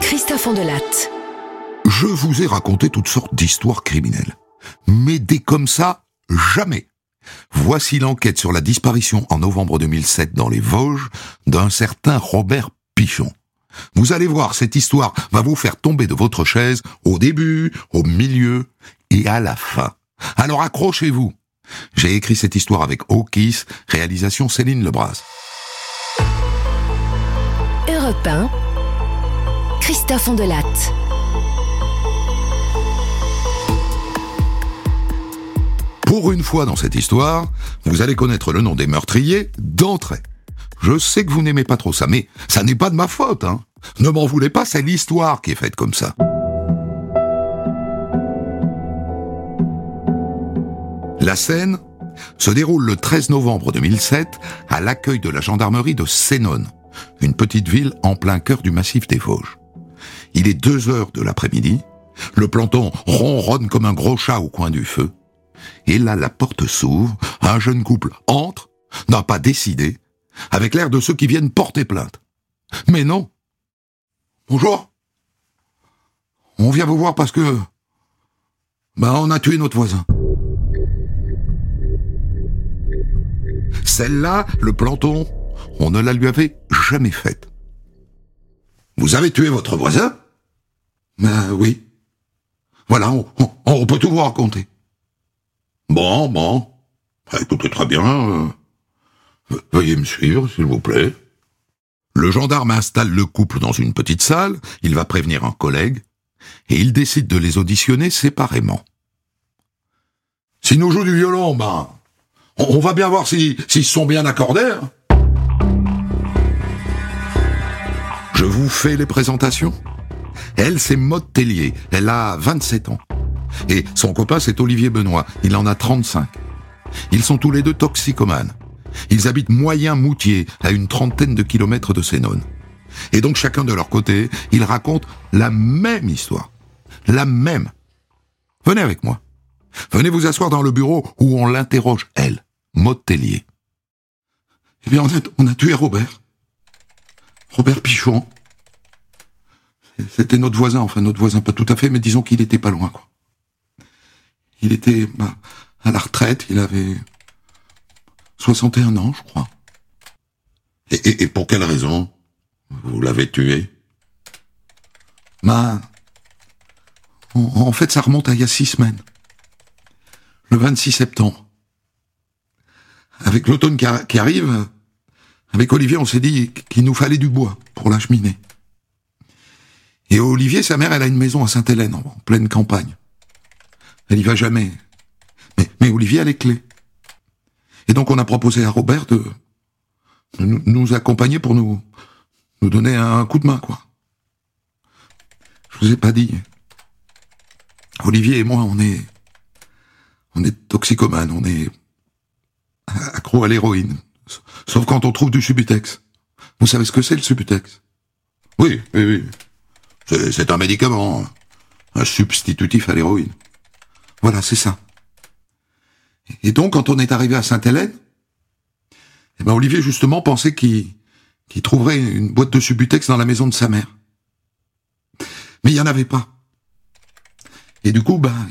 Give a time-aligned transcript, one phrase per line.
[0.00, 0.48] Christophe.
[1.84, 4.34] Je vous ai raconté toutes sortes d'histoires criminelles.
[4.86, 6.06] Mais des comme ça,
[6.54, 6.88] jamais.
[7.52, 11.10] Voici l'enquête sur la disparition en novembre 2007 dans les Vosges
[11.46, 13.30] d'un certain Robert Pichon.
[13.94, 18.04] Vous allez voir, cette histoire va vous faire tomber de votre chaise au début, au
[18.04, 18.70] milieu
[19.10, 19.92] et à la fin.
[20.36, 21.34] Alors accrochez-vous.
[21.94, 25.22] J'ai écrit cette histoire avec Okis, réalisation Céline Lebras.
[28.04, 28.50] Europe 1.
[29.80, 30.92] Christophe Andelatte.
[36.02, 37.46] Pour une fois dans cette histoire,
[37.86, 40.20] vous allez connaître le nom des meurtriers d'entrée.
[40.82, 43.42] Je sais que vous n'aimez pas trop ça, mais ça n'est pas de ma faute,
[43.42, 43.60] hein.
[44.00, 46.14] Ne m'en voulez pas, c'est l'histoire qui est faite comme ça.
[51.20, 51.78] La scène
[52.36, 54.28] se déroule le 13 novembre 2007
[54.68, 56.68] à l'accueil de la gendarmerie de Sénone,
[57.20, 59.58] une petite ville en plein cœur du massif des Vosges.
[60.34, 61.80] Il est deux heures de l'après-midi,
[62.34, 65.10] le planton ronronne comme un gros chat au coin du feu,
[65.86, 68.68] et là la porte s'ouvre, un jeune couple entre,
[69.08, 69.98] n'a pas décidé,
[70.50, 72.20] avec l'air de ceux qui viennent porter plainte.
[72.88, 73.30] Mais non.
[74.48, 74.92] Bonjour.
[76.58, 77.58] On vient vous voir parce que...
[78.96, 80.04] Ben, on a tué notre voisin.
[83.84, 85.26] Celle-là, le planton,
[85.78, 86.56] on ne la lui avait
[86.88, 87.48] jamais faite.
[88.96, 90.16] Vous avez tué votre voisin?
[91.18, 91.82] Ben oui.
[92.88, 93.10] Voilà,
[93.66, 94.68] on, peut tout vous raconter.
[95.88, 96.68] Bon, bon.
[97.32, 98.04] Ah, Écoutez très bien.
[98.04, 98.46] euh,
[99.50, 101.12] ve- Veuillez me suivre, s'il vous plaît.
[102.14, 106.02] Le gendarme installe le couple dans une petite salle, il va prévenir un collègue,
[106.68, 108.84] et il décide de les auditionner séparément.
[110.60, 111.88] S'ils nous jouent du violon, ben,
[112.58, 114.60] on, va bien voir si- s'ils sont bien accordés.
[114.80, 114.90] hein.
[118.34, 119.72] Je vous fais les présentations.
[120.56, 121.72] Elle, c'est Maud Tellier.
[121.92, 122.98] Elle a 27 ans.
[123.68, 125.24] Et son copain, c'est Olivier Benoît.
[125.44, 126.26] Il en a 35.
[127.12, 128.52] Ils sont tous les deux toxicomanes.
[129.10, 132.42] Ils habitent Moyen-Moutier, à une trentaine de kilomètres de Sénone.
[133.12, 136.50] Et donc chacun de leur côté, ils racontent la même histoire.
[137.06, 137.70] La même.
[138.64, 139.20] Venez avec moi.
[139.92, 143.44] Venez vous asseoir dans le bureau où on l'interroge, elle, Maud Tellier.
[144.86, 146.20] Eh bien, on a, on a tué Robert.
[147.56, 148.26] Robert Pichon.
[150.10, 152.70] C'était notre voisin, enfin notre voisin, pas tout à fait, mais disons qu'il était pas
[152.70, 153.08] loin, quoi.
[154.60, 155.36] Il était bah,
[155.82, 156.96] à la retraite, il avait
[158.38, 159.48] 61 ans, je crois.
[160.90, 162.10] Et, et- et pour quelle raison
[162.70, 163.70] vous l'avez tué?
[165.44, 165.80] Bah,
[167.34, 168.98] en, en fait, ça remonte à il y a six semaines.
[170.50, 171.46] Le 26 septembre.
[173.20, 174.68] Avec l'automne qui arrive,
[175.54, 178.36] avec Olivier, on s'est dit qu'il nous fallait du bois pour la cheminée.
[180.10, 182.96] Et Olivier, sa mère, elle a une maison à Sainte-Hélène, en pleine campagne.
[184.08, 184.72] Elle y va jamais.
[185.80, 186.60] Mais, Olivier a les clés.
[187.86, 189.22] Et donc on a proposé à Robert de,
[190.40, 191.80] nous accompagner pour nous,
[192.60, 193.80] nous donner un coup de main, quoi.
[195.70, 196.34] Je vous ai pas dit.
[198.02, 199.00] Olivier et moi, on est,
[200.34, 201.70] on est toxicomanes, on est
[202.88, 203.96] accro à l'héroïne.
[204.66, 206.02] Sauf quand on trouve du Subutex.
[206.60, 207.82] Vous savez ce que c'est le Subutex?
[208.58, 209.24] Oui, oui, oui.
[210.06, 211.24] C'est un médicament,
[211.94, 213.32] un substitutif à l'héroïne.
[214.22, 214.78] Voilà, c'est ça.
[216.42, 217.92] Et donc, quand on est arrivé à Sainte-Hélène,
[219.40, 220.94] eh ben, Olivier, justement, pensait qu'il
[221.62, 223.96] trouverait une boîte de Subutex dans la maison de sa mère.
[225.62, 226.28] Mais il n'y en avait pas.
[227.82, 228.48] Et du coup, ben,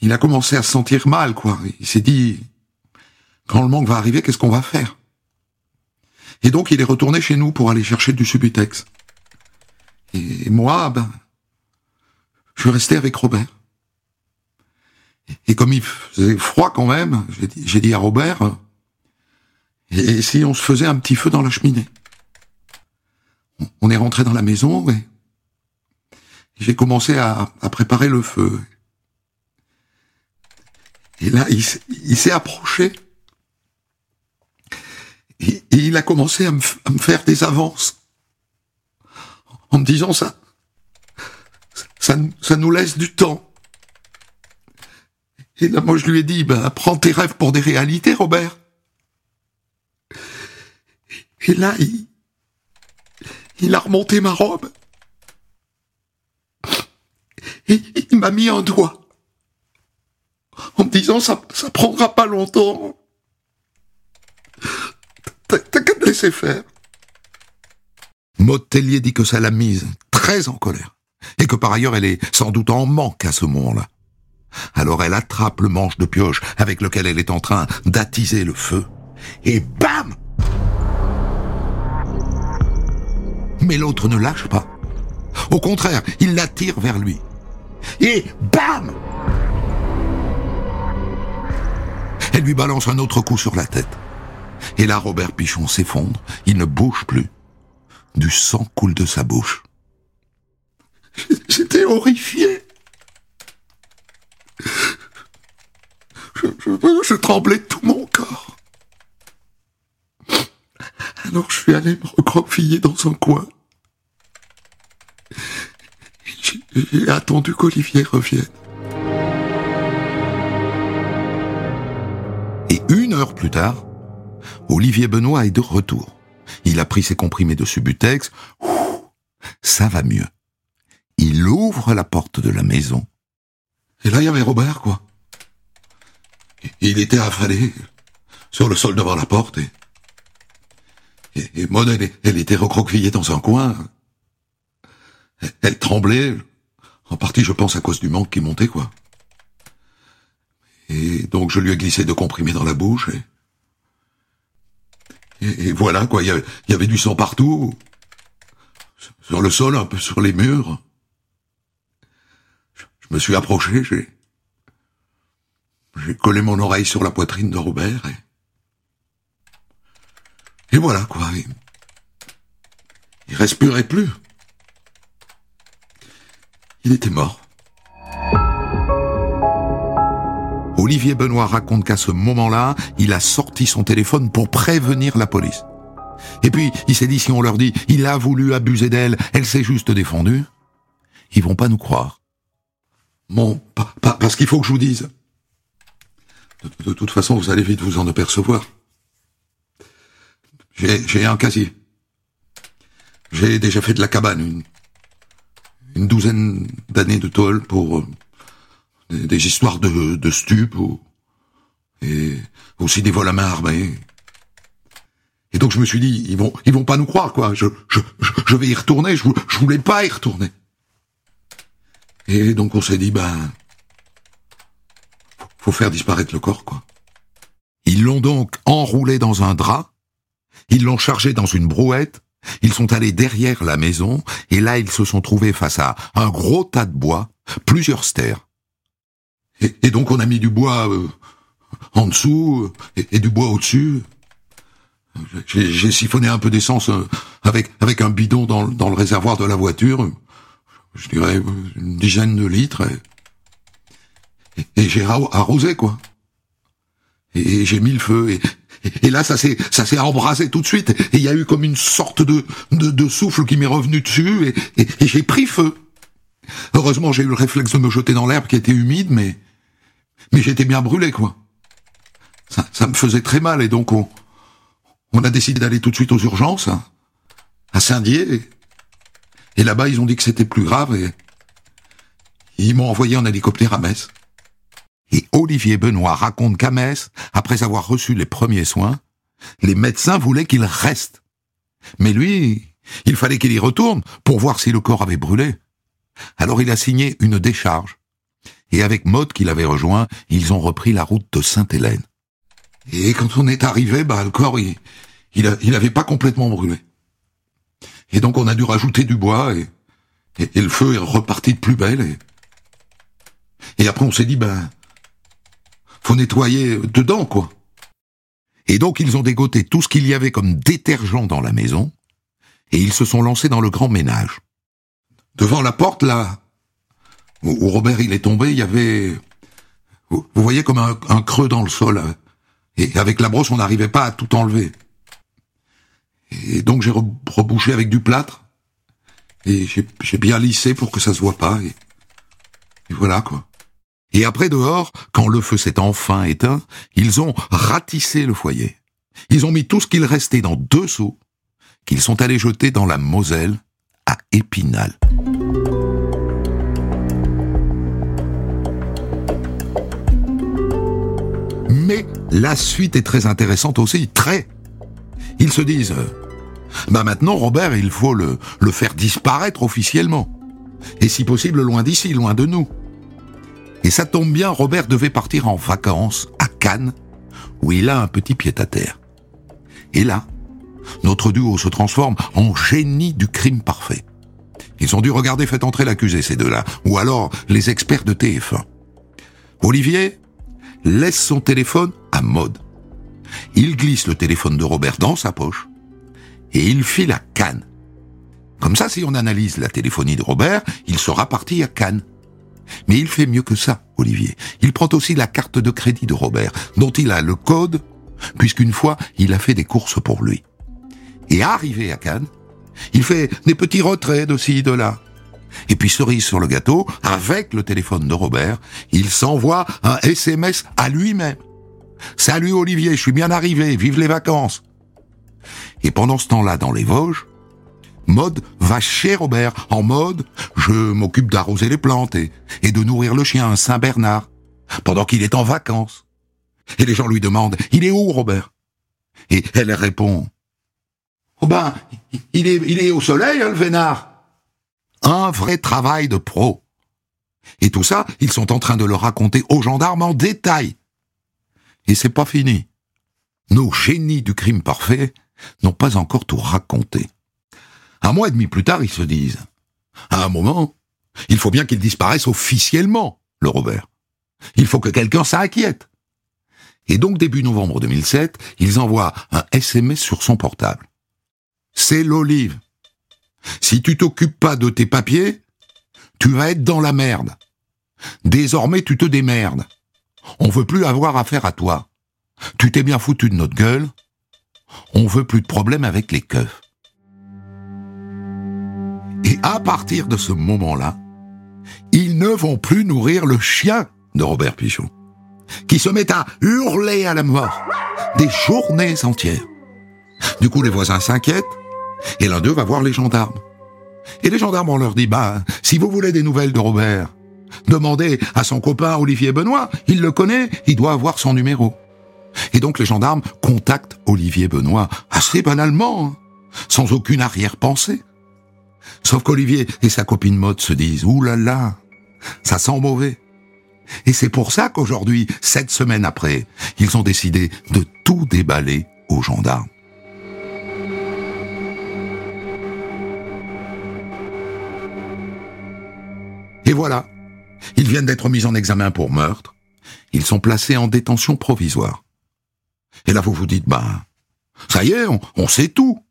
[0.00, 1.58] il a commencé à se sentir mal, quoi.
[1.80, 2.40] Il s'est dit,
[3.48, 4.96] quand le manque va arriver, qu'est-ce qu'on va faire?
[6.42, 8.84] Et donc, il est retourné chez nous pour aller chercher du Subutex.
[10.14, 11.10] Et moi, ben,
[12.54, 13.48] je suis resté avec Robert.
[15.46, 17.26] Et comme il faisait froid quand même,
[17.64, 18.52] j'ai dit, à Robert, euh,
[19.90, 21.88] et, si on se faisait un petit feu dans la cheminée?
[23.80, 25.08] On- est rentré dans la maison et
[26.60, 28.60] j'ai commencé à, préparer le feu.
[31.20, 32.92] Et là, il s'est approché.
[35.78, 37.98] Et, il a commencé à me, faire des avances.
[39.70, 40.34] En me disant ça,
[42.00, 42.16] ça,
[42.56, 43.48] nous- laisse du temps.
[45.58, 48.58] Et là, moi, je lui ai dit, ben, prends tes rêves pour des réalités, Robert.
[51.46, 52.06] Et là, il,
[53.60, 54.70] il a remonté ma robe.
[57.68, 59.00] Et il m'a mis un doigt.
[60.76, 62.97] En me disant, ça, ça prendra pas longtemps.
[66.20, 66.62] Laisser faire.
[68.40, 70.96] Maud Tellier dit que ça l'a mise très en colère,
[71.38, 73.86] et que par ailleurs elle est sans doute en manque à ce moment-là.
[74.74, 78.52] Alors elle attrape le manche de pioche avec lequel elle est en train d'attiser le
[78.52, 78.84] feu,
[79.44, 80.12] et bam
[83.60, 84.66] Mais l'autre ne lâche pas.
[85.52, 87.20] Au contraire, il la tire vers lui.
[88.00, 88.90] Et bam
[92.32, 93.96] Elle lui balance un autre coup sur la tête.
[94.76, 97.28] Et là, Robert Pichon s'effondre, il ne bouge plus.
[98.14, 99.62] Du sang coule de sa bouche.
[101.48, 102.62] J'étais horrifié.
[106.34, 106.46] Je,
[107.04, 108.56] je, tremblais de tout mon corps.
[111.24, 113.46] Alors je suis allé me recroqueviller dans un coin.
[116.72, 118.46] J'ai attendu qu'Olivier revienne.
[122.70, 123.84] Et une heure plus tard,
[124.68, 126.14] Olivier Benoît est de retour.
[126.64, 128.30] Il a pris ses comprimés de Subutex.
[129.62, 130.26] ça va mieux.
[131.16, 133.06] Il ouvre la porte de la maison.
[134.04, 135.02] Et là, il y avait Robert, quoi.
[136.80, 137.72] Il était affalé
[138.50, 139.70] sur le sol devant la porte et,
[141.54, 143.76] et, Maud, elle, était recroquevillée dans un coin.
[145.62, 146.36] Elle, tremblait,
[147.10, 148.90] en partie, je pense, à cause du manque qui montait, quoi.
[150.88, 153.22] Et donc, je lui ai glissé de comprimés dans la bouche et,
[155.40, 157.76] et, voilà, quoi, il y, avait du sang partout.
[159.20, 160.82] Sur le sol, un peu sur les murs.
[162.74, 164.08] Je, me suis approché, j'ai...
[166.04, 168.16] J'ai collé mon oreille sur la poitrine de Robert et...
[170.70, 171.28] Et voilà, quoi.
[171.34, 171.46] Il,
[173.28, 174.08] il respirait plus.
[176.84, 177.40] Il était mort.
[180.78, 185.64] Olivier Benoît raconte qu'à ce moment-là, il a sorti son téléphone pour prévenir la police.
[186.42, 189.44] Et puis, il s'est dit, si on leur dit, il a voulu abuser d'elle, elle
[189.44, 190.44] s'est juste défendue,
[191.32, 192.22] ils vont pas nous croire.
[193.28, 193.60] Bon,
[194.00, 195.08] parce qu'il faut que je vous dise.
[196.84, 198.64] De, toute façon, vous allez vite vous en apercevoir.
[200.74, 201.72] J'ai un casier.
[203.32, 204.62] J'ai déjà fait de la cabane,
[205.94, 208.06] une, douzaine d'années de tôle pour
[209.10, 211.00] des, histoires de, de stupes ou,
[212.02, 212.36] et
[212.78, 213.94] aussi des vols à main armée.
[215.52, 217.54] Et donc je me suis dit, ils vont, ils vont pas nous croire quoi.
[217.54, 218.00] Je, je,
[218.46, 219.16] je vais y retourner.
[219.16, 220.50] Je, je voulais pas y retourner.
[222.26, 223.50] Et donc on s'est dit, ben,
[225.56, 226.82] faut faire disparaître le corps quoi.
[227.86, 229.92] Ils l'ont donc enroulé dans un drap.
[230.68, 232.20] Ils l'ont chargé dans une brouette.
[232.60, 236.28] Ils sont allés derrière la maison et là ils se sont trouvés face à un
[236.28, 237.30] gros tas de bois,
[237.64, 238.47] plusieurs stères.
[239.60, 241.08] Et, donc on a mis du bois euh,
[241.94, 244.02] en dessous et, du bois au-dessus.
[245.46, 247.08] J'ai siphonné un peu d'essence euh,
[247.42, 250.08] avec avec un bidon dans, dans, le réservoir de la voiture,
[250.94, 251.42] je dirais
[251.74, 252.86] une dizaine de litres,
[254.56, 255.98] et, et j'ai arrosé quoi.
[257.34, 258.40] Et, j'ai mis le feu et,
[259.02, 261.44] et là ça s'est ça s'est embrasé tout de suite et il y a eu
[261.44, 265.46] comme une sorte de de, de souffle qui m'est revenu dessus et, et j'ai pris
[265.46, 265.74] feu.
[266.74, 269.36] Heureusement j'ai eu le réflexe de me jeter dans l'herbe qui était humide mais
[270.32, 271.36] mais j'étais bien brûlé, quoi.
[272.72, 274.08] Ça, me faisait très mal, et donc on,
[275.12, 276.82] on a décidé d'aller tout de suite aux urgences, hein,
[277.72, 278.42] à Saint-Dié.
[279.56, 281.12] Et, là-bas, ils ont dit que c'était plus grave, et
[282.56, 284.08] ils m'ont envoyé en hélicoptère à Metz.
[285.10, 288.98] Et Olivier Benoît raconte qu'à Metz, après avoir reçu les premiers soins,
[289.62, 291.22] les médecins voulaient qu'il reste.
[291.98, 295.54] Mais lui, il fallait qu'il y retourne pour voir si le corps avait brûlé.
[296.36, 297.98] Alors il a signé une décharge
[298.70, 302.02] et avec Maud qui l'avait rejoint, ils ont repris la route de Sainte-Hélène.
[302.92, 304.76] Et quand on est arrivé, bah, le corps, il,
[305.34, 306.76] il, avait pas complètement brûlé.
[308.10, 309.66] Et donc on a dû rajouter du bois et,
[310.38, 312.16] et, le feu est reparti de plus belle
[313.78, 314.70] et, après on s'est dit, ben,
[316.00, 317.50] faut nettoyer dedans, quoi.
[318.66, 321.90] Et donc ils ont dégoté tout ce qu'il y avait comme détergent dans la maison,
[322.70, 324.40] et ils se sont lancés dans le grand ménage.
[325.34, 326.40] Devant la porte, là,
[327.42, 329.14] où, Robert il est tombé, il y avait,
[330.10, 331.98] vous, voyez comme un, creux dans le sol.
[331.98, 332.14] Hein.
[332.76, 334.72] Et avec la brosse, on n'arrivait pas à tout enlever.
[336.30, 338.44] Et donc j'ai rebouché avec du plâtre.
[339.44, 341.58] Et j'ai bien lissé pour que ça se voit pas.
[341.62, 341.74] Et,
[342.90, 343.46] et voilà quoi.
[344.12, 346.62] Et après dehors, quand le feu s'est enfin éteint,
[346.94, 348.76] ils ont ratissé le foyer.
[349.30, 351.18] Ils ont mis tout ce qu'il restait dans deux seaux,
[351.84, 353.58] qu'ils sont allés jeter dans la Moselle,
[354.06, 354.98] à Épinal.
[361.88, 364.46] Mais la suite est très intéressante aussi, très.
[365.38, 365.94] Ils se disent,
[366.90, 368.38] Bah maintenant, Robert, il faut le,
[368.70, 370.28] faire disparaître officiellement.
[371.00, 372.68] Et si possible, loin d'ici, loin de nous.
[373.84, 376.92] Et ça tombe bien, Robert devait partir en vacances à Cannes,
[377.62, 379.00] où il a un petit pied-à-terre.
[379.94, 380.26] Et là,
[381.04, 384.04] notre duo se transforme en génie du crime parfait.
[384.78, 388.60] Ils ont dû regarder Fait entrer l'accusé, ces deux-là, ou alors les experts de TF1.
[389.62, 390.18] Olivier
[390.88, 392.58] laisse son téléphone à mode.
[393.54, 395.68] Il glisse le téléphone de Robert dans sa poche
[396.52, 397.66] et il file à Cannes.
[398.60, 402.02] Comme ça, si on analyse la téléphonie de Robert, il sera parti à Cannes.
[402.88, 404.36] Mais il fait mieux que ça, Olivier.
[404.60, 407.80] Il prend aussi la carte de crédit de Robert, dont il a le code,
[408.38, 410.42] puisqu'une fois, il a fait des courses pour lui.
[411.30, 412.26] Et arrivé à Cannes,
[412.92, 415.00] il fait des petits retraits de ci, de là.
[415.68, 418.58] Et puis cerise sur le gâteau, avec le téléphone de Robert,
[418.92, 421.36] il s'envoie un SMS à lui-même.
[422.16, 424.62] Salut Olivier, je suis bien arrivé, vive les vacances.
[425.82, 427.26] Et pendant ce temps-là, dans les Vosges,
[428.08, 430.24] Mode va chez Robert, en mode
[430.56, 434.30] je m'occupe d'arroser les plantes et, de nourrir le chien, Saint-Bernard,
[434.82, 436.06] pendant qu'il est en vacances.
[436.78, 438.52] Et les gens lui demandent, il est où Robert?
[439.28, 440.26] Et elle répond,
[441.42, 441.74] oh ben,
[442.32, 444.17] il est, il est au soleil, hein, le vénard.
[445.02, 446.64] Un vrai travail de pro.
[447.60, 450.76] Et tout ça, ils sont en train de le raconter aux gendarmes en détail.
[451.86, 452.66] Et c'est pas fini.
[453.50, 455.14] Nos génies du crime parfait
[455.62, 457.08] n'ont pas encore tout raconté.
[458.02, 459.38] Un mois et demi plus tard, ils se disent,
[460.10, 460.74] à un moment,
[461.28, 463.88] il faut bien qu'il disparaisse officiellement, le Robert.
[464.56, 465.88] Il faut que quelqu'un s'inquiète.
[466.86, 470.88] Et donc, début novembre 2007, ils envoient un SMS sur son portable.
[471.72, 472.58] C'est l'olive.
[473.60, 475.42] Si tu t'occupes pas de tes papiers,
[476.18, 477.30] tu vas être dans la merde.
[478.24, 479.64] Désormais, tu te démerdes.
[480.40, 481.88] On veut plus avoir affaire à toi.
[482.58, 483.88] Tu t'es bien foutu de notre gueule.
[484.94, 486.60] On veut plus de problèmes avec les keufs.
[489.24, 490.96] Et à partir de ce moment-là,
[491.92, 494.88] ils ne vont plus nourrir le chien de Robert Pichon,
[495.66, 497.62] qui se met à hurler à la mort
[498.16, 499.44] des journées entières.
[500.40, 501.44] Du coup, les voisins s'inquiètent,
[502.20, 503.34] et l'un d'eux va voir les gendarmes.
[504.22, 507.08] Et les gendarmes, on leur dit, bah, si vous voulez des nouvelles de Robert,
[507.66, 511.74] demandez à son copain Olivier Benoît, il le connaît, il doit avoir son numéro.
[512.52, 516.16] Et donc les gendarmes contactent Olivier Benoît assez banalement, hein,
[516.68, 518.02] sans aucune arrière-pensée.
[519.02, 521.76] Sauf qu'Olivier et sa copine Maud se disent, ouh là là,
[522.42, 523.18] ça sent mauvais.
[524.06, 526.46] Et c'est pour ça qu'aujourd'hui, sept semaines après,
[526.78, 529.68] ils ont décidé de tout déballer aux gendarmes.
[536.68, 537.06] Et voilà,
[537.78, 539.54] ils viennent d'être mis en examen pour meurtre.
[540.12, 542.04] Ils sont placés en détention provisoire.
[543.06, 544.04] Et là, vous vous dites, bah,
[544.68, 545.06] ça y est,
[545.36, 546.04] on, sait tout.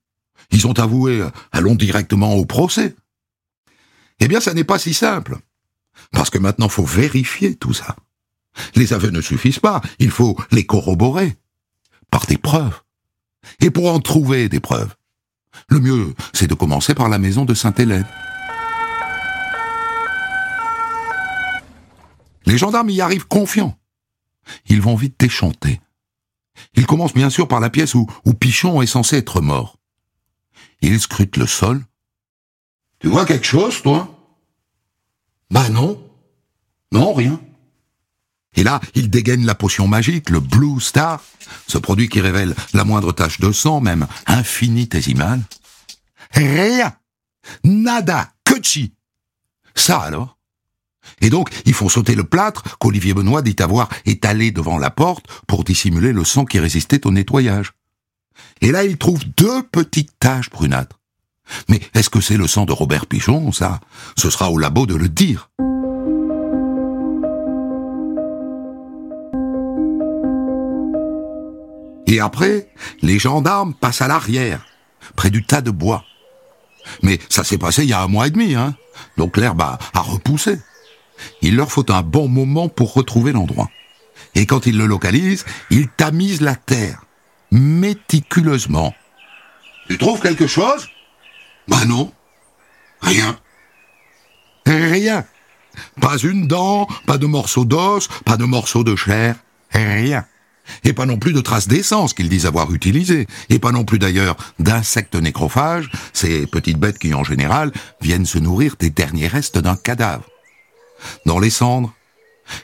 [0.50, 2.96] Ils ont avoué, allons directement au procès.
[4.20, 5.38] Eh bien, ça n'est pas si simple.
[6.12, 7.96] Parce que maintenant, faut vérifier tout ça.
[8.74, 11.38] Les aveux ne suffisent pas, il faut les corroborer.
[12.10, 12.82] Par des preuves.
[13.60, 14.96] Et pour en trouver des preuves,
[15.70, 18.08] le mieux, c'est de commencer par la maison de Sainte-Hélène.
[22.48, 23.78] Les gendarmes y arrivent confiants.
[24.68, 25.82] Ils vont vite déchanter.
[26.76, 28.08] Ils commencent bien sûr par la pièce où,
[28.40, 29.78] Pichon est censé être mort.
[30.82, 31.86] Ils scrutent le sol.
[33.00, 34.14] Tu vois quelque chose, toi?
[35.52, 36.02] Bah non.
[36.94, 37.40] Non, rien.
[38.56, 41.22] Et là, ils dégainent la potion magique, le Blue Star,
[41.68, 45.42] ce produit qui révèle la moindre tache de sang, même infinitésimale.
[46.32, 46.96] Rien.
[47.66, 48.32] Nada.
[48.46, 48.56] Que
[49.76, 50.37] Ça alors?
[51.22, 55.26] Et donc, ils font sauter le plâtre qu'Olivier Benoît dit avoir étalé devant la porte
[55.48, 57.74] pour dissimuler le sang qui résistait au nettoyage.
[58.62, 61.00] Et là, ils trouvent deux petites taches brunâtres.
[61.70, 63.80] Mais est-ce que c'est le sang de Robert Pichon, ça?
[64.18, 65.50] Ce sera au labo de le dire.
[72.06, 72.70] Et après,
[73.02, 74.66] les gendarmes passent à l'arrière,
[75.16, 76.04] près du tas de bois.
[77.04, 78.76] Mais ça s'est passé il y a un mois et demi, hein.
[79.18, 80.58] Donc l'herbe a repoussé.
[81.42, 83.70] Il leur faut un bon moment pour retrouver l'endroit.
[84.36, 87.04] Et quand ils le localisent, ils tamisent la terre,
[87.52, 88.94] méticuleusement.
[89.90, 90.88] Tu trouves quelque chose?
[91.68, 92.12] Bah non.
[93.02, 93.40] Rien.
[94.66, 95.26] Rien.
[96.02, 99.36] Pas une dent, pas de morceau d'os, pas de morceau de chair,
[99.72, 100.26] rien.
[100.84, 104.00] Et pas non plus de traces d'essence qu'ils disent avoir utilisées, et pas non plus
[104.00, 107.72] d'ailleurs d'insectes nécrophages, ces petites bêtes qui en général
[108.02, 110.26] viennent se nourrir des derniers restes d'un cadavre.
[111.26, 111.94] Dans les cendres,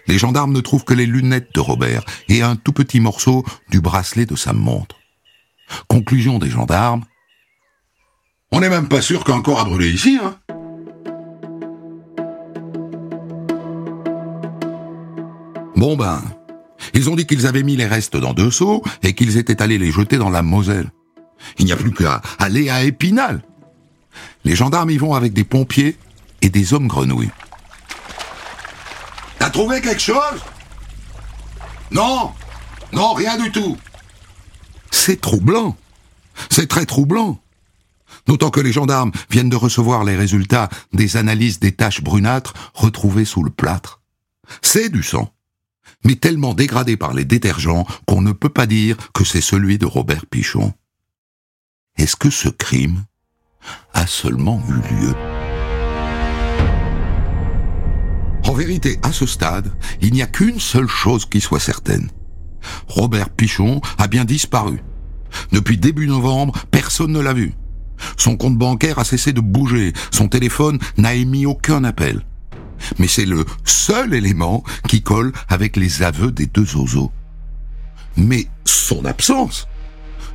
[0.08, 3.82] les gendarmes ne trouvent que les lunettes de Robert et un tout petit morceau du
[3.82, 4.98] bracelet de sa montre.
[5.88, 7.04] Conclusion des gendarmes,
[8.52, 10.38] On n'est même pas sûr qu'un corps a brûlé ici, hein.
[15.76, 16.22] Bon ben,
[16.94, 19.78] ils ont dit qu'ils avaient mis les restes dans deux seaux et qu'ils étaient allés
[19.78, 20.92] les jeter dans la Moselle.
[21.58, 23.42] Il n'y a plus qu'à aller à Épinal.
[24.46, 25.98] Les gendarmes y vont avec des pompiers
[26.42, 27.32] et des hommes grenouilles.
[29.54, 30.42] Trouvé quelque chose?
[31.92, 32.34] Non
[32.92, 33.78] Non, rien du tout.
[34.92, 35.78] C'est troublant.
[36.50, 37.40] C'est très troublant.
[38.28, 43.26] D'autant que les gendarmes viennent de recevoir les résultats des analyses des taches brunâtres retrouvées
[43.26, 44.02] sous le plâtre.
[44.62, 45.34] C'est du sang
[46.04, 49.86] mais tellement dégradé par les détergents qu'on ne peut pas dire que c'est celui de
[49.86, 50.74] Robert Pichon.
[51.98, 53.06] Est-ce que ce crime
[53.94, 55.33] a seulement eu lieu?
[58.46, 59.72] En vérité, à ce stade,
[60.02, 62.10] il n'y a qu'une seule chose qui soit certaine.
[62.88, 64.82] Robert Pichon a bien disparu.
[65.52, 67.54] Depuis début novembre, personne ne l'a vu.
[68.18, 72.24] Son compte bancaire a cessé de bouger, son téléphone n'a émis aucun appel
[73.00, 77.12] mais c'est le seul élément qui colle avec les aveux des deux oiseaux.
[78.18, 79.68] Mais son absence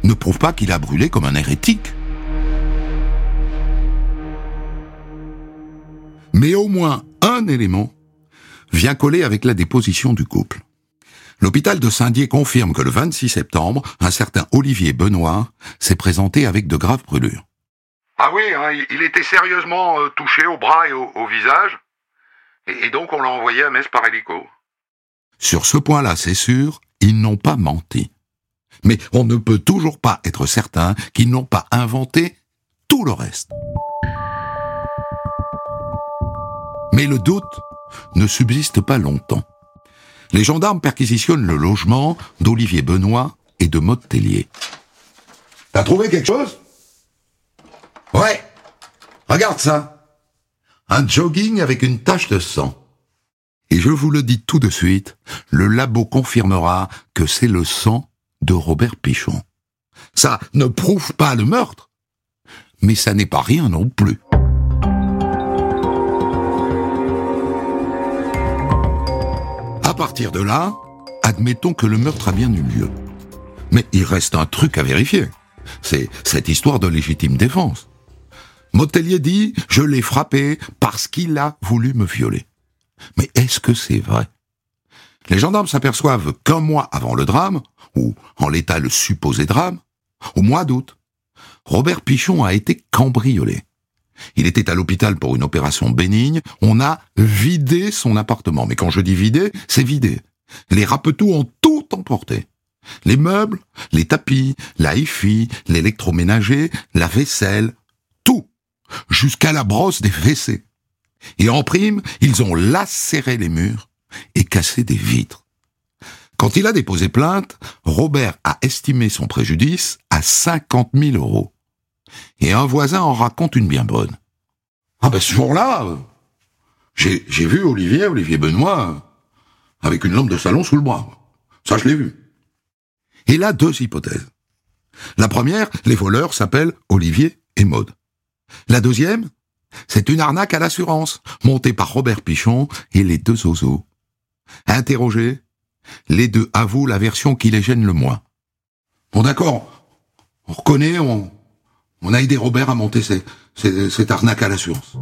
[0.05, 1.93] ne prouve pas qu'il a brûlé comme un hérétique.
[6.33, 7.93] Mais au moins un élément
[8.73, 10.61] vient coller avec la déposition du couple.
[11.41, 16.67] L'hôpital de Saint-Dié confirme que le 26 septembre, un certain Olivier Benoît s'est présenté avec
[16.67, 17.45] de graves brûlures.
[18.17, 21.79] Ah oui, hein, il était sérieusement euh, touché au bras et au visage.
[22.69, 24.47] Et, donc on l'a envoyé à Metz par hélico.
[25.39, 28.11] Sur ce point-là, c'est sûr, ils n'ont pas menti.
[28.85, 32.37] Mais on ne peut toujours pas être certain qu'ils n'ont pas inventé
[32.89, 33.51] tout le reste.
[36.93, 37.61] Mais le doute
[38.15, 39.45] ne subsiste pas longtemps.
[40.33, 44.49] Les gendarmes perquisitionnent le logement d'Olivier Benoît et de Maud Tellier.
[45.73, 46.59] T'as trouvé quelque chose?
[48.13, 48.43] Ouais.
[49.29, 49.99] Regarde ça
[50.89, 52.75] un jogging avec une tache de sang.
[53.71, 55.19] Et je vous le dis tout de suite,
[55.51, 58.09] le labo confirmera que c'est le sang
[58.41, 59.43] de Robert Pichon.
[60.15, 61.91] Ça ne prouve pas le meurtre,
[62.81, 64.21] mais ça n'est pas rien non plus.
[69.99, 70.77] Partir de là,
[71.25, 72.89] admettons que le meurtre a bien eu lieu.
[73.73, 75.27] Mais il reste un truc à vérifier.
[75.83, 77.89] C'est cette histoire de légitime défense.
[78.73, 82.47] Motellier dit «Je l'ai frappé parce qu'il a voulu me violer».
[83.19, 84.29] Mais est-ce que c'est vrai?
[85.31, 87.61] Les gendarmes s'aperçoivent qu'un mois avant le drame,
[87.97, 89.81] ou en l'état le supposé drame,
[90.37, 90.97] au mois d'août,
[91.65, 93.65] Robert Pichon a été cambriolé.
[94.37, 98.67] Il était à l'hôpital pour une opération bénigne, on a vidé son appartement.
[98.67, 100.21] Mais quand je dis vidé, c'est vidé.
[100.71, 102.47] Les rapetous ont tout emporté.
[103.05, 103.59] Les meubles,
[103.93, 107.75] les tapis, la hi-fi, l'électroménager, la vaisselle,
[109.11, 110.65] jusqu'à la brosse des WC.
[111.39, 113.89] Et en prime, ils ont lacéré les murs
[114.35, 115.45] et cassé des vitres.
[116.37, 121.53] Quand il a déposé plainte, Robert a estimé son préjudice à 50 000 euros.
[122.41, 124.17] Et un voisin en raconte une bien bonne.
[125.01, 125.87] Ah ben ce jour-là,
[126.95, 129.17] j'ai, vu Olivier, Olivier Benoît,
[129.81, 131.09] avec une lampe de salon sous le bras.
[131.65, 132.17] Ça, je l'ai vu.
[133.27, 134.27] Et là, deux hypothèses.
[135.17, 137.93] La première, les voleurs s'appellent Olivier et Maude.
[138.69, 139.29] La deuxième,
[139.87, 143.87] c'est une arnaque à l'assurance, montée par Robert Pichon et les deux oiseaux.
[144.67, 145.41] Interrogés,
[146.09, 148.23] les deux avouent la version qui les gêne le moins.
[149.13, 149.85] Bon d'accord,
[150.49, 151.31] on reconnaît, on,
[152.03, 154.97] on a aidé Robert à monter cette arnaque à l'assurance.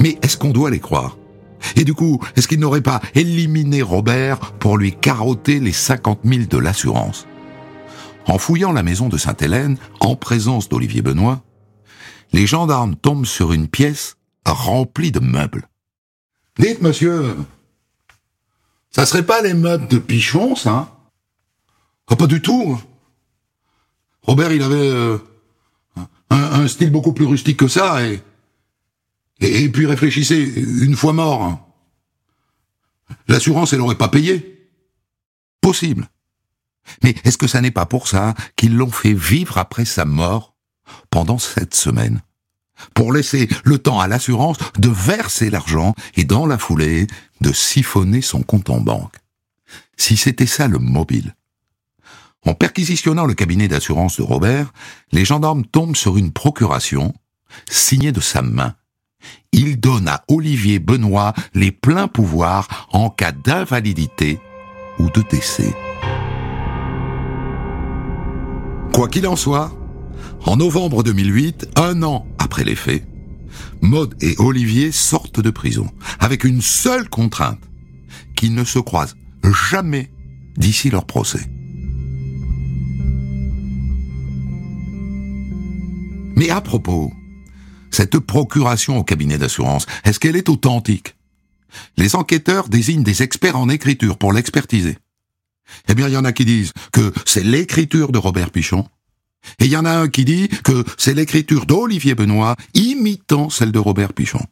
[0.00, 1.16] Mais est-ce qu'on doit les croire?
[1.74, 6.44] Et du coup, est-ce qu'il n'aurait pas éliminé Robert pour lui carotter les 50 000
[6.48, 7.26] de l'assurance?
[8.26, 11.42] En fouillant la maison de Sainte-Hélène, en présence d'Olivier Benoît,
[12.32, 15.68] les gendarmes tombent sur une pièce remplie de meubles.
[16.58, 17.36] Dites, monsieur,
[18.90, 20.92] ça serait pas les meubles de Pichon, ça?
[22.08, 22.78] Ah, Pas du tout.
[24.26, 25.18] Robert, il avait euh,
[26.30, 28.20] un, style beaucoup plus rustique que ça, et,
[29.40, 31.68] et, puis réfléchissez, une fois mort,
[33.28, 34.70] l'assurance, elle n'aurait pas payé.
[35.60, 36.08] Possible.
[37.02, 40.54] Mais est-ce que ça n'est pas pour ça qu'ils l'ont fait vivre après sa mort
[41.10, 42.22] pendant cette semaine
[42.94, 47.06] Pour laisser le temps à l'assurance de verser l'argent et dans la foulée
[47.40, 49.16] de siphonner son compte en banque?
[49.96, 51.34] Si c'était ça le mobile.
[52.46, 54.72] En perquisitionnant le cabinet d'assurance de Robert,
[55.10, 57.12] les gendarmes tombent sur une procuration
[57.68, 58.74] signée de sa main.
[59.50, 64.38] Il donne à Olivier Benoît les pleins pouvoirs en cas d'invalidité
[65.00, 65.74] ou de décès.
[68.92, 69.72] Quoi qu'il en soit,
[70.44, 73.04] En novembre 2008, un an après les faits,
[73.80, 77.60] Maud et Olivier sortent de prison avec une seule contrainte,
[78.36, 80.12] qu'ils ne se croisent jamais
[80.56, 81.55] d'ici leur procès.
[86.36, 87.12] Mais à propos,
[87.90, 91.16] cette procuration au cabinet d'assurance, est-ce qu'elle est authentique?
[91.96, 94.98] Les enquêteurs désignent des experts en écriture pour l'expertiser.
[95.88, 98.86] Eh bien, il y en a qui disent que c'est l'écriture de Robert Pichon,
[99.58, 103.72] et il y en a un qui dit que c'est l'écriture d'Olivier Benoît imitant celle
[103.72, 104.44] de Robert Pichon.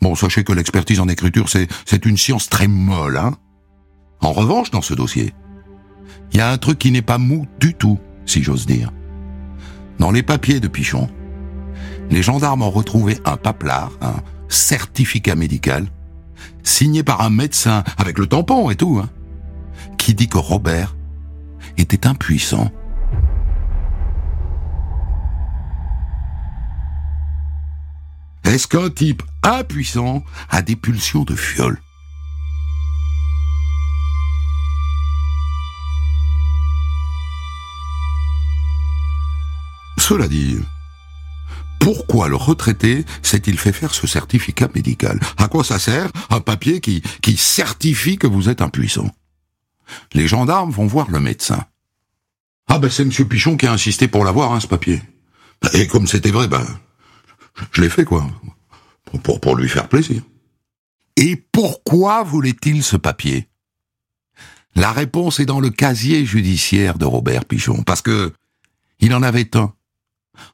[0.00, 3.36] Bon, sachez que l'expertise en écriture, c'est, une science très molle, hein.
[4.20, 5.32] En revanche, dans ce dossier,
[6.32, 8.92] il y a un truc qui n'est pas mou du tout, si j'ose dire.
[9.98, 11.08] Dans les papiers de Pichon,
[12.10, 14.16] les gendarmes ont retrouvé un paplard, un
[14.48, 15.86] certificat médical,
[16.62, 19.08] signé par un médecin, avec le tampon et tout, hein,
[19.96, 20.96] qui dit que Robert
[21.78, 22.70] était impuissant.
[28.44, 31.80] Est-ce qu'un type impuissant a des pulsions de fiole?
[39.98, 40.58] Cela dit,
[41.80, 45.18] pourquoi le retraité s'est-il fait faire ce certificat médical?
[45.38, 49.10] À quoi ça sert un papier qui, qui certifie que vous êtes impuissant
[50.12, 51.64] Les gendarmes vont voir le médecin.
[52.68, 55.02] Ah ben c'est Monsieur Pichon qui a insisté pour l'avoir, hein, ce papier.
[55.72, 56.64] Et comme c'était vrai, ben
[57.72, 58.30] je l'ai fait quoi,
[59.22, 60.22] pour, pour lui faire plaisir.
[61.16, 63.48] Et pourquoi voulait-il ce papier?
[64.76, 68.32] La réponse est dans le casier judiciaire de Robert Pichon, parce que
[69.00, 69.72] il en avait un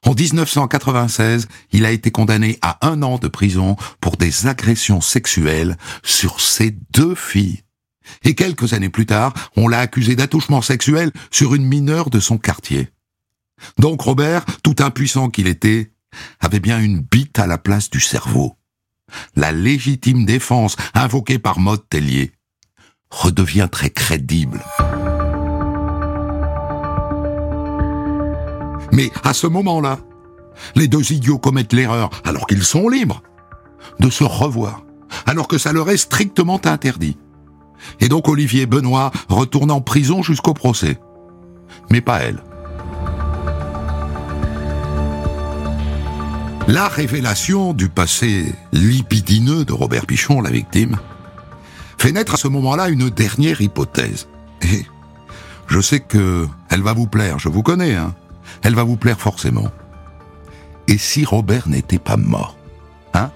[0.05, 5.77] en 1996, il a été condamné à un an de prison pour des agressions sexuelles
[6.03, 7.63] sur ses deux filles.
[8.23, 12.37] Et quelques années plus tard, on l'a accusé d'attouchement sexuel sur une mineure de son
[12.37, 12.89] quartier.
[13.79, 15.91] Donc Robert, tout impuissant qu'il était,
[16.39, 18.55] avait bien une bite à la place du cerveau.
[19.35, 22.31] La légitime défense invoquée par Maud Tellier
[23.09, 24.61] redevient très crédible.
[28.97, 29.99] Mais à ce moment-là,
[30.73, 33.21] les deux idiots commettent l'erreur, alors qu'ils sont libres,
[33.99, 34.85] de se revoir,
[35.27, 37.15] alors que ça leur est strictement interdit.
[37.99, 40.97] Et donc Olivier Benoît retourne en prison jusqu'au procès.
[41.91, 42.41] Mais pas elle.
[46.67, 50.97] La révélation du passé lipidineux de Robert Pichon, la victime,
[51.99, 54.27] fait naître à ce moment-là une dernière hypothèse.
[54.63, 54.87] Et
[55.67, 58.15] je sais que elle va vous plaire, je vous connais, hein
[58.63, 59.71] elle va vous plaire forcément.
[60.87, 62.57] Et si Robert n'était pas mort
[63.13, 63.31] Hein?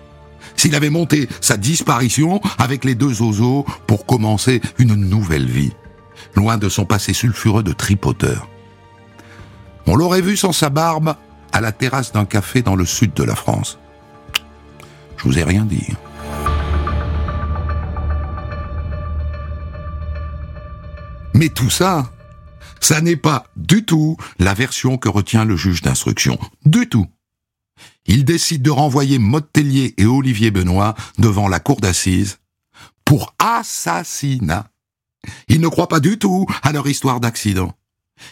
[0.56, 5.74] S'il avait monté sa disparition avec les deux oiseaux pour commencer une nouvelle vie,
[6.36, 8.48] loin de son passé sulfureux de tripoteur.
[9.88, 11.16] On l'aurait vu sans sa barbe
[11.52, 13.80] à la terrasse d'un café dans le sud de la France.
[15.18, 15.88] Je vous ai rien dit.
[21.34, 22.10] Mais tout ça,
[22.82, 26.38] ça n'est pas du tout la version que retient le juge d'instruction.
[26.66, 27.08] Du tout.
[28.06, 32.40] Il décide de renvoyer Motellier et Olivier Benoît devant la cour d'assises
[33.06, 34.68] pour assassinat.
[35.48, 37.74] Il ne croit pas du tout à leur histoire d'accident.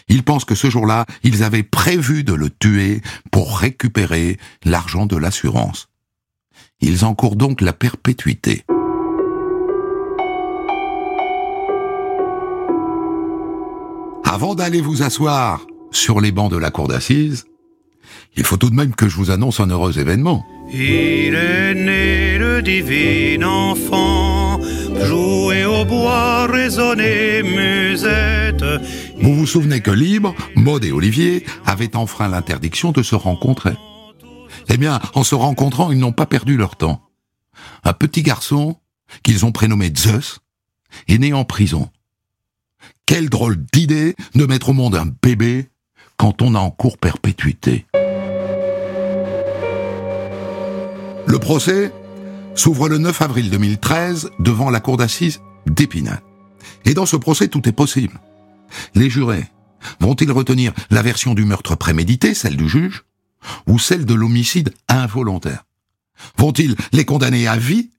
[0.08, 5.16] Il pense que ce jour-là, ils avaient prévu de le tuer pour récupérer l'argent de
[5.16, 5.88] l'assurance.
[6.80, 8.64] Ils encourent donc la perpétuité.
[14.32, 17.46] Avant d'aller vous asseoir sur les bancs de la cour d'assises,
[18.36, 20.46] il faut tout de même que je vous annonce un heureux événement.
[20.72, 24.60] Il est né le divin enfant,
[25.02, 28.64] jouer au bois, résonner musette.
[29.20, 33.74] Vous vous souvenez que Libre, Maud et Olivier avaient enfreint l'interdiction de se rencontrer.
[34.68, 37.02] Eh bien, en se rencontrant, ils n'ont pas perdu leur temps.
[37.82, 38.76] Un petit garçon,
[39.24, 40.38] qu'ils ont prénommé Zeus,
[41.08, 41.90] est né en prison.
[43.10, 45.68] Quelle drôle d'idée de mettre au monde un bébé
[46.16, 47.84] quand on a en cours perpétuité.
[51.26, 51.92] Le procès
[52.54, 56.22] s'ouvre le 9 avril 2013 devant la cour d'assises d'Épinal.
[56.84, 58.20] Et dans ce procès, tout est possible.
[58.94, 59.48] Les jurés
[59.98, 63.02] vont-ils retenir la version du meurtre prémédité, celle du juge,
[63.66, 65.64] ou celle de l'homicide involontaire?
[66.38, 67.90] Vont-ils les condamner à vie,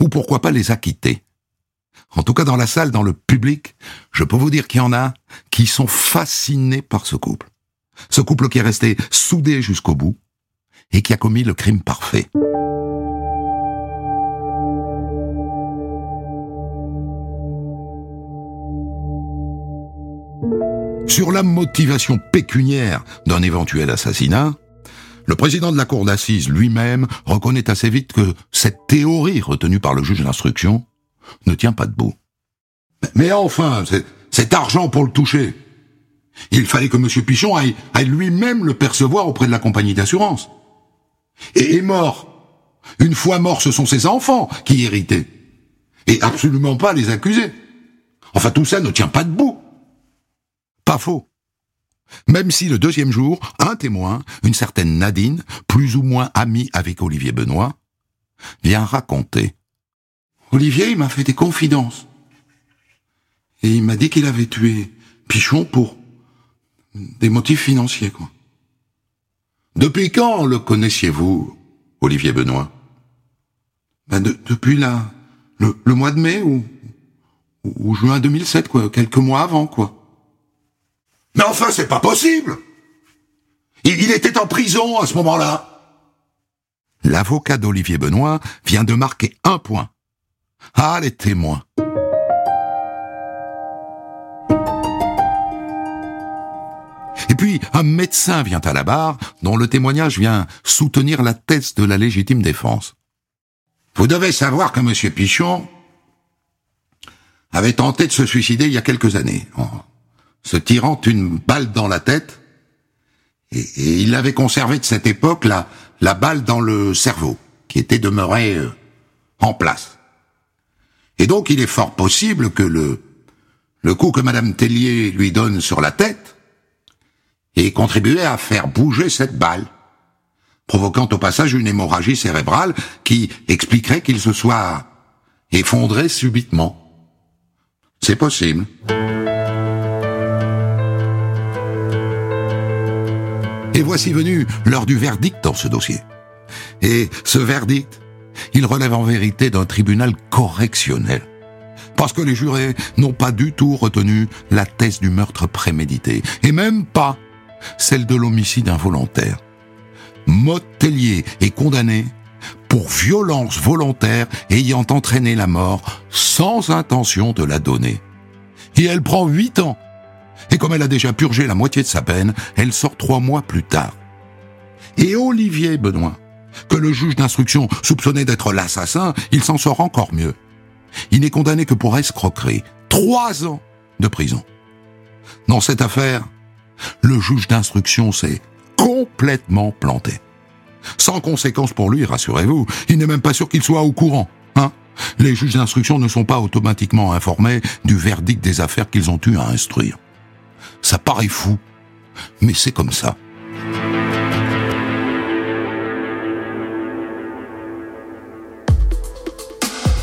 [0.00, 1.22] ou pourquoi pas les acquitter?
[2.16, 3.76] En tout cas dans la salle, dans le public,
[4.12, 5.14] je peux vous dire qu'il y en a
[5.50, 7.48] qui sont fascinés par ce couple.
[8.08, 10.18] Ce couple qui est resté soudé jusqu'au bout
[10.92, 12.28] et qui a commis le crime parfait.
[21.06, 24.54] Sur la motivation pécuniaire d'un éventuel assassinat,
[25.26, 29.94] le président de la cour d'assises lui-même reconnaît assez vite que cette théorie retenue par
[29.94, 30.84] le juge d'instruction
[31.46, 32.14] ne tient pas debout.
[33.14, 33.84] Mais enfin,
[34.30, 35.54] cet argent pour le toucher,
[36.50, 37.08] il fallait que M.
[37.24, 40.48] Pichon aille, lui-même le percevoir auprès de la compagnie d'assurance.
[41.54, 42.26] Et est mort.
[42.98, 45.26] Une fois mort, ce sont ses enfants qui héritaient.
[46.06, 47.52] Et absolument pas les accusés.
[48.34, 49.58] Enfin, tout ça ne tient pas debout.
[50.84, 51.28] Pas faux.
[52.26, 57.02] Même si le deuxième jour, un témoin, une certaine Nadine, plus ou moins amie avec
[57.02, 57.74] Olivier Benoît,
[58.64, 59.54] vient raconter.
[60.52, 62.06] Olivier, il m'a fait des confidences.
[63.62, 64.90] Et il m'a dit qu'il avait tué
[65.28, 65.96] Pichon pour
[66.94, 68.30] des motifs financiers, quoi.
[69.76, 71.56] Depuis quand le connaissiez-vous,
[72.00, 72.72] Olivier Benoît?
[74.08, 75.12] Ben Depuis là,
[75.58, 76.64] le, mois de mai ou,
[77.94, 79.96] juin 2007, quoi, quelques mois avant, quoi.
[81.36, 82.58] Mais enfin, c'est pas possible
[83.98, 85.66] il était en prison à ce moment-là.
[87.04, 89.90] L'avocat d'Olivier Benoît vient de marquer un point.
[90.74, 91.62] Ah, les témoins.
[97.28, 101.74] Et puis, un médecin vient à la barre, dont le témoignage vient soutenir la thèse
[101.74, 102.94] de la légitime défense.
[103.94, 105.12] Vous devez savoir que M.
[105.12, 105.68] Pichon
[107.52, 109.68] avait tenté de se suicider il y a quelques années, en
[110.42, 112.40] se tirant une balle dans la tête,
[113.52, 115.68] et, il avait conservé de cette époque la,
[116.00, 117.36] la balle dans le cerveau,
[117.68, 118.72] qui était demeurée euh,
[119.38, 119.99] en place.
[121.20, 122.98] Et donc il est fort possible que le,
[123.82, 126.34] le coup que Madame Tellier lui donne sur la tête
[127.56, 129.66] et contribuait à faire bouger cette balle,
[130.66, 134.86] provoquant au passage une hémorragie cérébrale qui expliquerait qu'il se soit
[135.52, 136.90] effondré subitement.
[138.00, 138.64] C'est possible.
[143.74, 145.98] Et voici venu l'heure du verdict dans ce dossier.
[146.80, 148.00] Et ce verdict,
[148.54, 151.22] il relève en vérité d'un tribunal correctionnel.
[151.96, 156.52] Parce que les jurés n'ont pas du tout retenu la thèse du meurtre prémédité, et
[156.52, 157.16] même pas
[157.78, 159.38] celle de l'homicide involontaire.
[160.26, 162.04] Motellier est condamné
[162.68, 168.00] pour violence volontaire ayant entraîné la mort sans intention de la donner.
[168.76, 169.76] Et elle prend huit ans.
[170.50, 173.42] Et comme elle a déjà purgé la moitié de sa peine, elle sort trois mois
[173.42, 173.92] plus tard.
[174.96, 176.16] Et Olivier Benoît,
[176.68, 180.34] que le juge d'instruction soupçonnait d'être l'assassin, il s'en sort encore mieux.
[181.10, 182.64] Il n'est condamné que pour escroquerie.
[182.88, 183.60] Trois ans
[184.00, 184.44] de prison.
[185.48, 186.24] Dans cette affaire,
[187.02, 188.40] le juge d'instruction s'est
[188.76, 190.20] complètement planté.
[190.96, 194.28] Sans conséquence pour lui, rassurez-vous, il n'est même pas sûr qu'il soit au courant.
[194.56, 194.72] Hein
[195.18, 199.36] Les juges d'instruction ne sont pas automatiquement informés du verdict des affaires qu'ils ont eu
[199.36, 199.98] à instruire.
[200.82, 201.58] Ça paraît fou,
[202.40, 203.16] mais c'est comme ça.